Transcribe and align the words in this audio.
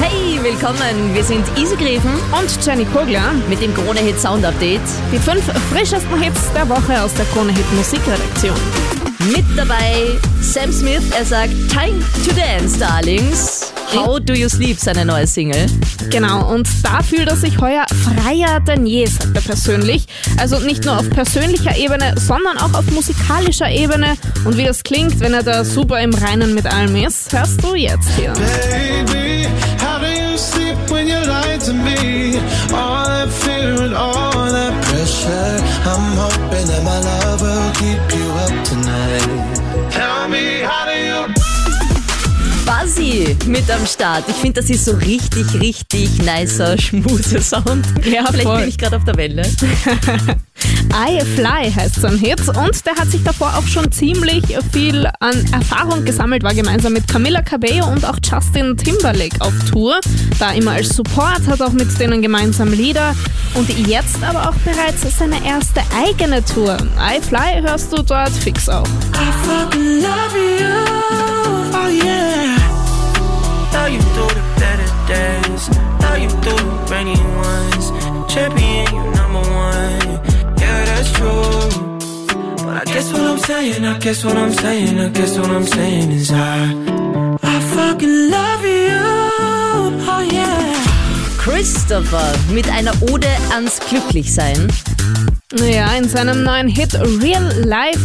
Hey, 0.00 0.42
willkommen. 0.42 1.14
Wir 1.14 1.22
sind 1.22 1.44
Easy 1.56 1.76
Greven 1.76 2.12
Und 2.36 2.66
Jenny 2.66 2.84
Kogler, 2.84 3.32
mit 3.48 3.62
dem 3.62 3.72
Krone 3.74 4.00
Hit 4.00 4.20
Sound 4.20 4.44
Update. 4.44 4.80
die 5.12 5.18
fünf 5.18 5.44
frischesten 5.72 6.20
Hits 6.20 6.52
der 6.52 6.68
Woche 6.68 7.00
aus 7.00 7.14
der 7.14 7.26
Krone 7.26 7.52
Hit 7.52 7.72
Musikredaktion. 7.74 8.56
Mit 9.32 9.44
dabei 9.56 10.18
Sam 10.40 10.72
Smith. 10.72 11.02
Er 11.16 11.24
sagt 11.24 11.52
Time 11.70 12.00
to 12.26 12.34
Dance, 12.34 12.78
Darlings. 12.78 13.53
How 13.94 14.18
Do 14.20 14.32
You 14.32 14.48
Sleep, 14.48 14.78
seine 14.78 15.04
neue 15.04 15.26
Single. 15.26 15.66
Genau, 16.10 16.52
und 16.52 16.68
da 16.82 17.02
fühlt 17.02 17.28
er 17.28 17.36
sich 17.36 17.60
heuer 17.60 17.86
freier 17.88 18.60
denn 18.60 18.86
je, 18.86 19.06
sagt 19.06 19.34
er 19.34 19.42
persönlich. 19.42 20.06
Also 20.38 20.58
nicht 20.58 20.84
nur 20.84 20.98
auf 20.98 21.08
persönlicher 21.10 21.76
Ebene, 21.76 22.14
sondern 22.18 22.58
auch 22.58 22.74
auf 22.74 22.90
musikalischer 22.90 23.70
Ebene. 23.70 24.16
Und 24.44 24.56
wie 24.56 24.64
das 24.64 24.82
klingt, 24.82 25.20
wenn 25.20 25.34
er 25.34 25.42
da 25.42 25.64
super 25.64 26.00
im 26.00 26.14
Reinen 26.14 26.54
mit 26.54 26.66
allem 26.66 26.96
ist, 26.96 27.32
hörst 27.32 27.62
du 27.62 27.74
jetzt 27.74 28.08
hier. 28.16 28.32
Baby, 28.32 28.93
mit 43.46 43.70
am 43.70 43.86
Start. 43.86 44.24
Ich 44.28 44.36
finde, 44.36 44.60
das 44.60 44.70
ist 44.70 44.84
so 44.84 44.92
richtig, 44.92 45.46
richtig 45.60 46.18
nicer 46.22 46.78
Schmuse-Sound. 46.78 47.86
Ja, 48.04 48.24
Vielleicht 48.26 48.42
voll. 48.42 48.60
bin 48.60 48.68
ich 48.68 48.78
gerade 48.78 48.96
auf 48.96 49.04
der 49.04 49.16
Welle. 49.16 49.42
I 50.92 51.20
Fly 51.34 51.72
heißt 51.74 52.00
sein 52.00 52.16
Hit 52.18 52.40
und 52.48 52.86
der 52.86 52.94
hat 52.94 53.10
sich 53.10 53.22
davor 53.24 53.52
auch 53.56 53.66
schon 53.66 53.90
ziemlich 53.90 54.44
viel 54.72 55.08
an 55.18 55.44
Erfahrung 55.52 56.04
gesammelt, 56.04 56.42
war 56.44 56.54
gemeinsam 56.54 56.92
mit 56.92 57.08
Camila 57.08 57.42
Cabello 57.42 57.86
und 57.90 58.04
auch 58.04 58.18
Justin 58.22 58.76
Timberlake 58.76 59.40
auf 59.40 59.52
Tour, 59.70 59.98
da 60.38 60.52
immer 60.52 60.72
als 60.72 60.90
Support, 60.90 61.46
hat 61.48 61.60
auch 61.60 61.72
mit 61.72 61.98
denen 61.98 62.22
gemeinsam 62.22 62.72
Lieder 62.72 63.14
und 63.54 63.68
jetzt 63.88 64.22
aber 64.22 64.48
auch 64.48 64.54
bereits 64.64 65.02
seine 65.18 65.44
erste 65.44 65.80
eigene 65.96 66.44
Tour. 66.44 66.76
I 66.98 67.20
Fly 67.20 67.60
hörst 67.62 67.92
du 67.92 68.02
dort 68.02 68.30
fix 68.30 68.68
auch. 68.68 68.86
I 68.86 69.32
fucking 69.46 70.02
love 70.02 70.38
you. 70.38 70.43
Saying, 83.46 83.84
I 83.84 83.98
guess 83.98 84.24
what 84.24 84.36
I'm 84.36 84.52
saying, 84.52 84.98
I 84.98 85.08
guess 85.10 85.38
what 85.38 85.50
I'm 85.50 85.66
saying 85.66 86.10
is 86.12 86.30
I, 86.32 86.72
I 87.42 87.60
fucking 87.74 88.30
love 88.30 88.64
you. 88.64 88.96
Oh 90.08 90.26
yeah. 90.32 90.74
Christopher 91.38 92.32
mit 92.52 92.68
einer 92.70 92.92
Ode 93.02 93.28
ans 93.52 93.80
Glücklichsein. 93.80 94.68
Naja, 95.58 95.92
in 95.96 96.08
seinem 96.08 96.42
neuen 96.42 96.68
Hit 96.68 96.94
Real 96.94 97.52
Life 97.64 98.00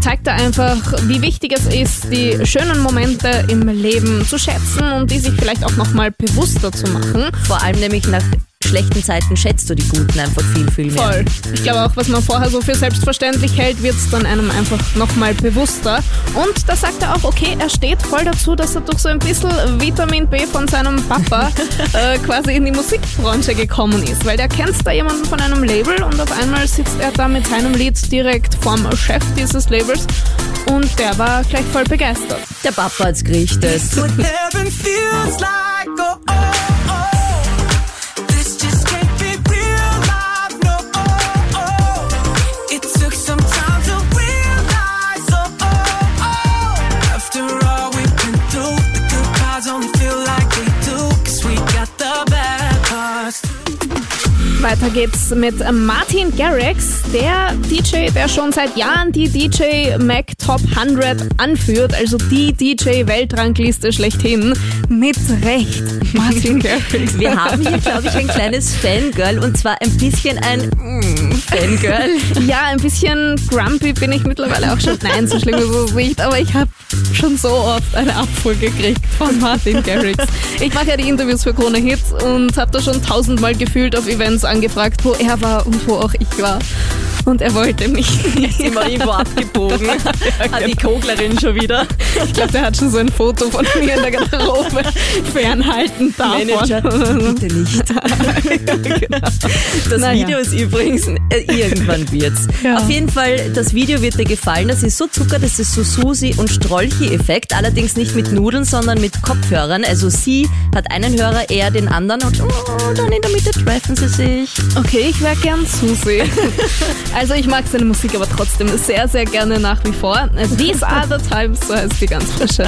zeigt 0.00 0.26
er 0.26 0.34
einfach, 0.34 0.78
wie 1.02 1.20
wichtig 1.20 1.52
es 1.56 1.66
ist, 1.66 2.10
die 2.10 2.44
schönen 2.46 2.80
Momente 2.80 3.44
im 3.48 3.68
Leben 3.68 4.26
zu 4.26 4.38
schätzen 4.38 4.90
und 4.92 5.10
die 5.10 5.18
sich 5.18 5.32
vielleicht 5.38 5.64
auch 5.64 5.76
nochmal 5.76 6.10
bewusster 6.12 6.72
zu 6.72 6.90
machen. 6.90 7.30
Vor 7.44 7.62
allem 7.62 7.78
nämlich 7.78 8.06
nach 8.08 8.24
schlechten 8.72 9.04
Zeiten 9.04 9.36
schätzt 9.36 9.68
du 9.68 9.74
die 9.74 9.86
guten 9.86 10.18
einfach 10.18 10.42
viel, 10.54 10.70
viel 10.70 10.90
mehr. 10.90 11.02
Voll. 11.02 11.24
Ich 11.52 11.62
glaube 11.62 11.84
auch, 11.84 11.94
was 11.94 12.08
man 12.08 12.22
vorher 12.22 12.48
so 12.48 12.62
für 12.62 12.74
selbstverständlich 12.74 13.54
hält, 13.58 13.82
wird 13.82 13.94
es 13.94 14.08
dann 14.08 14.24
einem 14.24 14.50
einfach 14.50 14.78
nochmal 14.96 15.34
bewusster. 15.34 15.98
Und 16.34 16.66
da 16.66 16.74
sagt 16.74 17.02
er 17.02 17.14
auch, 17.14 17.22
okay, 17.22 17.54
er 17.58 17.68
steht 17.68 18.00
voll 18.00 18.24
dazu, 18.24 18.56
dass 18.56 18.74
er 18.74 18.80
durch 18.80 19.00
so 19.00 19.10
ein 19.10 19.18
bisschen 19.18 19.50
Vitamin 19.78 20.26
B 20.26 20.46
von 20.46 20.66
seinem 20.68 21.02
Papa 21.06 21.50
äh, 21.92 22.16
quasi 22.20 22.56
in 22.56 22.64
die 22.64 22.72
Musikbranche 22.72 23.54
gekommen 23.54 24.02
ist. 24.04 24.24
Weil 24.24 24.38
der 24.38 24.48
kennt 24.48 24.74
da 24.86 24.90
jemanden 24.90 25.26
von 25.26 25.38
einem 25.38 25.62
Label 25.62 26.02
und 26.02 26.18
auf 26.18 26.32
einmal 26.32 26.66
sitzt 26.66 26.96
er 26.98 27.12
da 27.12 27.28
mit 27.28 27.46
seinem 27.46 27.74
Lied 27.74 28.10
direkt 28.10 28.54
vorm 28.62 28.88
Chef 28.96 29.22
dieses 29.36 29.68
Labels 29.68 30.06
und 30.70 30.98
der 30.98 31.18
war 31.18 31.44
gleich 31.44 31.66
voll 31.72 31.84
begeistert. 31.84 32.40
Der 32.64 32.72
Papa 32.72 33.04
hat's 33.04 33.22
gerichtet. 33.22 33.82
Weiter 54.62 54.90
geht's 54.90 55.30
mit 55.30 55.54
Martin 55.72 56.34
Garrix, 56.36 57.02
der 57.12 57.52
DJ, 57.68 58.12
der 58.14 58.28
schon 58.28 58.52
seit 58.52 58.76
Jahren 58.76 59.10
die 59.10 59.28
DJ 59.28 59.96
Mac 59.98 60.38
Top 60.38 60.60
100 60.76 61.28
anführt, 61.38 61.92
also 61.94 62.16
die 62.16 62.52
DJ-Weltrangliste 62.52 63.92
schlechthin. 63.92 64.54
Mit 64.88 65.16
Recht, 65.44 65.82
Martin 66.14 66.60
Garrix. 66.60 67.18
Wir 67.18 67.34
haben 67.34 67.66
hier, 67.66 67.78
glaube 67.78 68.06
ich, 68.06 68.14
ein 68.14 68.28
kleines 68.28 68.76
Fangirl 68.76 69.40
und 69.40 69.56
zwar 69.56 69.76
ein 69.82 69.96
bisschen 69.96 70.38
ein 70.38 70.68
mm, 70.68 71.32
Fangirl. 71.32 72.10
Ja, 72.46 72.66
ein 72.66 72.78
bisschen 72.78 73.36
grumpy 73.48 73.92
bin 73.92 74.12
ich 74.12 74.24
mittlerweile 74.24 74.72
auch 74.72 74.80
schon. 74.80 74.98
Nein, 75.02 75.26
so 75.26 75.40
schlimm 75.40 75.58
es 75.58 75.92
nicht, 75.92 76.20
aber 76.20 76.38
ich 76.38 76.52
habe 76.54 76.70
schon 77.14 77.36
so 77.36 77.48
oft 77.48 77.94
eine 77.94 78.14
Abfuhr 78.14 78.54
gekriegt 78.54 79.00
von 79.18 79.38
Martin 79.40 79.82
Garrix. 79.82 80.24
Ich 80.60 80.72
mache 80.74 80.88
ja 80.88 80.96
die 80.96 81.08
Interviews 81.08 81.42
für 81.42 81.54
Krone 81.54 81.78
Hits 81.78 82.12
und 82.24 82.56
habe 82.56 82.70
da 82.70 82.80
schon 82.80 83.02
tausendmal 83.02 83.54
gefühlt 83.54 83.96
auf 83.96 84.06
Events 84.06 84.44
angefragt, 84.52 85.02
wo 85.02 85.12
er 85.14 85.40
war 85.40 85.66
und 85.66 85.88
wo 85.88 85.94
auch 85.94 86.12
ich 86.18 86.42
war. 86.42 86.58
Und 87.24 87.40
er 87.40 87.54
wollte 87.54 87.88
mich 87.88 88.08
nicht. 88.34 88.60
Immer 88.60 88.88
irgendwo 88.88 89.10
abgebogen. 89.12 89.88
Hat 90.52 90.66
die 90.66 90.74
Koglerin 90.74 91.38
schon 91.38 91.54
wieder. 91.54 91.86
Ich 92.24 92.32
glaube, 92.32 92.52
der 92.52 92.62
hat 92.62 92.76
schon 92.76 92.90
so 92.90 92.98
ein 92.98 93.08
Foto 93.08 93.50
von 93.50 93.64
mir 93.80 93.94
in 93.94 94.02
der 94.02 94.10
Garderobe 94.10 94.82
fernhalten 95.32 96.14
davon. 96.16 96.46
Manager, 96.46 96.80
bitte 96.80 97.54
nicht. 97.54 97.84
Das 99.90 100.00
Naja. 100.00 100.26
Video 100.26 100.38
ist 100.38 100.52
übrigens, 100.52 101.06
äh, 101.06 101.40
irgendwann 101.46 102.10
wird's. 102.10 102.48
Ja. 102.62 102.78
Auf 102.78 102.88
jeden 102.90 103.08
Fall, 103.08 103.50
das 103.54 103.72
Video 103.74 104.00
wird 104.02 104.18
dir 104.18 104.24
gefallen. 104.24 104.68
Das 104.68 104.82
ist 104.82 104.98
so 104.98 105.06
Zucker, 105.06 105.38
das 105.38 105.58
ist 105.58 105.74
so 105.74 105.82
Susi 105.82 106.34
und 106.36 106.50
Strolchi-Effekt. 106.50 107.54
Allerdings 107.56 107.96
nicht 107.96 108.14
mit 108.14 108.32
Nudeln, 108.32 108.64
sondern 108.64 109.00
mit 109.00 109.22
Kopfhörern. 109.22 109.84
Also 109.84 110.08
sie 110.08 110.48
hat 110.74 110.90
einen 110.90 111.18
Hörer, 111.18 111.48
er 111.50 111.70
den 111.70 111.88
anderen 111.88 112.22
und 112.22 112.40
oh, 112.42 112.92
dann 112.94 113.12
in 113.12 113.22
der 113.22 113.30
Mitte 113.30 113.50
treffen 113.50 113.96
sie 113.96 114.08
sich. 114.08 114.50
Okay, 114.76 115.06
ich 115.10 115.20
wäre 115.20 115.36
gern 115.36 115.66
Susi. 115.66 116.22
Also 117.14 117.34
ich 117.34 117.46
mag 117.46 117.64
seine 117.70 117.84
Musik 117.84 118.14
aber 118.14 118.28
trotzdem 118.28 118.68
sehr, 118.78 119.06
sehr 119.06 119.24
gerne 119.24 119.60
nach 119.60 119.84
wie 119.84 119.92
vor. 119.92 120.28
These 120.56 120.86
are 120.86 121.06
the 121.06 121.24
times, 121.28 121.60
so 121.66 121.74
heißt 121.74 122.00
die 122.00 122.06
ganz 122.06 122.30
frische. 122.32 122.64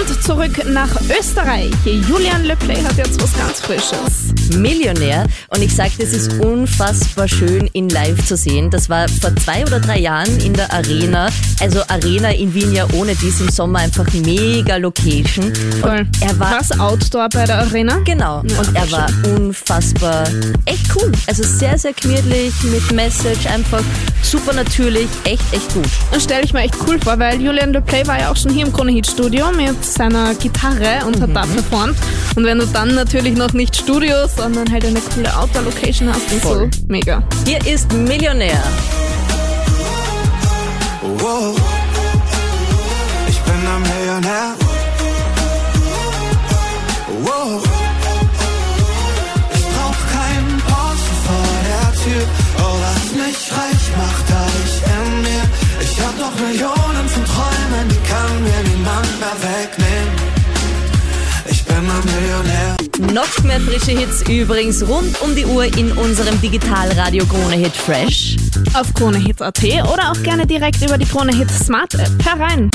Und 0.00 0.22
zurück 0.22 0.64
nach 0.64 0.88
Österreich. 1.18 1.70
Julian 1.84 2.44
Leplay 2.44 2.82
hat 2.82 2.96
jetzt 2.96 3.22
was 3.22 3.36
ganz 3.36 3.60
Frisches. 3.60 4.39
Millionär 4.50 5.26
und 5.48 5.62
ich 5.62 5.74
sagte, 5.74 6.02
es 6.02 6.12
ist 6.12 6.32
unfassbar 6.40 7.28
schön, 7.28 7.68
ihn 7.72 7.88
live 7.88 8.24
zu 8.24 8.36
sehen. 8.36 8.70
Das 8.70 8.88
war 8.88 9.08
vor 9.08 9.34
zwei 9.36 9.62
oder 9.62 9.80
drei 9.80 9.98
Jahren 9.98 10.38
in 10.40 10.54
der 10.54 10.72
Arena. 10.72 11.28
Also 11.60 11.80
Arena 11.88 12.30
in 12.30 12.54
Wien 12.54 12.72
ja 12.74 12.86
ohne 12.94 13.14
dies 13.14 13.40
im 13.40 13.48
Sommer 13.48 13.80
einfach 13.80 14.06
mega 14.12 14.76
Location. 14.76 15.52
Voll. 15.80 16.00
Und 16.00 16.22
er 16.22 16.38
war 16.38 16.60
Was 16.60 16.78
Outdoor 16.78 17.28
bei 17.28 17.44
der 17.44 17.58
Arena? 17.58 17.98
Genau. 18.04 18.42
Ja, 18.46 18.58
und 18.58 18.76
er 18.76 18.90
war 18.90 19.08
unfassbar 19.36 20.24
echt 20.64 20.84
cool. 20.96 21.12
Also 21.26 21.42
sehr, 21.42 21.78
sehr 21.78 21.92
gemütlich 21.92 22.52
mit 22.64 22.92
Message, 22.92 23.46
einfach 23.46 23.82
super 24.22 24.52
natürlich, 24.52 25.08
echt, 25.24 25.42
echt 25.52 25.72
gut. 25.74 25.88
Das 26.12 26.24
stelle 26.24 26.42
ich 26.44 26.52
mir 26.52 26.60
echt 26.60 26.76
cool 26.86 26.98
vor, 27.00 27.18
weil 27.18 27.40
Julian 27.40 27.72
Leplay 27.72 28.06
war 28.06 28.20
ja 28.20 28.30
auch 28.30 28.36
schon 28.36 28.52
hier 28.52 28.66
im 28.66 28.72
Krone 28.72 28.92
Hit 28.92 29.06
Studio 29.06 29.50
mit 29.52 29.84
seiner 29.84 30.34
Gitarre 30.34 31.04
und 31.06 31.20
hat 31.20 31.34
da 31.34 31.42
performt. 31.42 31.96
Und 32.36 32.44
wenn 32.44 32.58
du 32.58 32.66
dann 32.66 32.94
natürlich 32.94 33.36
noch 33.36 33.52
nicht 33.52 33.76
Studio, 33.76 34.26
sondern 34.40 34.72
halt 34.72 34.84
eine 34.86 35.00
coole 35.00 35.36
Outdoor-Location 35.36 36.08
hast 36.08 36.32
und 36.32 36.40
Voll. 36.40 36.70
so. 36.72 36.86
Mega. 36.88 37.22
Hier 37.46 37.58
ist 37.66 37.92
Millionär. 37.92 38.62
Wow. 41.18 41.54
Ich 43.28 43.38
bin 43.40 43.54
ein 43.54 43.82
Millionär. 43.82 44.46
Wow. 47.22 47.62
Ich 49.56 49.66
brauch 49.74 50.00
keinen 50.16 50.62
Porsche 50.68 51.14
vor 51.26 51.52
der 51.68 51.88
Tür. 52.02 52.24
Oh, 52.64 52.76
was 52.84 53.06
mich 53.12 53.40
reich 53.52 53.86
macht, 54.00 54.26
hab 54.32 54.54
ich 54.64 54.76
in 54.96 55.22
mir. 55.26 55.44
Ich 55.82 55.94
hab 56.00 56.14
noch 56.18 56.34
Millionen 56.46 57.06
von 57.12 57.24
Träumen, 57.32 57.86
die 57.90 58.02
kann 58.08 58.32
mir 58.42 58.60
niemand 58.70 59.10
mehr 59.20 59.36
wegnehmen. 59.50 60.16
Ich 61.50 61.62
bin 61.64 61.76
ein 61.76 62.04
Millionär. 62.14 62.79
Noch 63.00 63.42
mehr 63.44 63.60
frische 63.60 63.92
Hits 63.92 64.22
übrigens 64.28 64.86
rund 64.86 65.20
um 65.22 65.34
die 65.34 65.46
Uhr 65.46 65.64
in 65.64 65.90
unserem 65.92 66.38
Digitalradio 66.40 67.24
Krone 67.24 67.56
Hit 67.56 67.74
Fresh. 67.74 68.36
Auf 68.74 68.92
KroneHit.at 68.92 69.64
oder 69.90 70.12
auch 70.12 70.22
gerne 70.22 70.46
direkt 70.46 70.82
über 70.82 70.98
die 70.98 71.06
KroneHit 71.06 71.50
Smart 71.50 71.94
App 71.94 72.24
herein. 72.24 72.70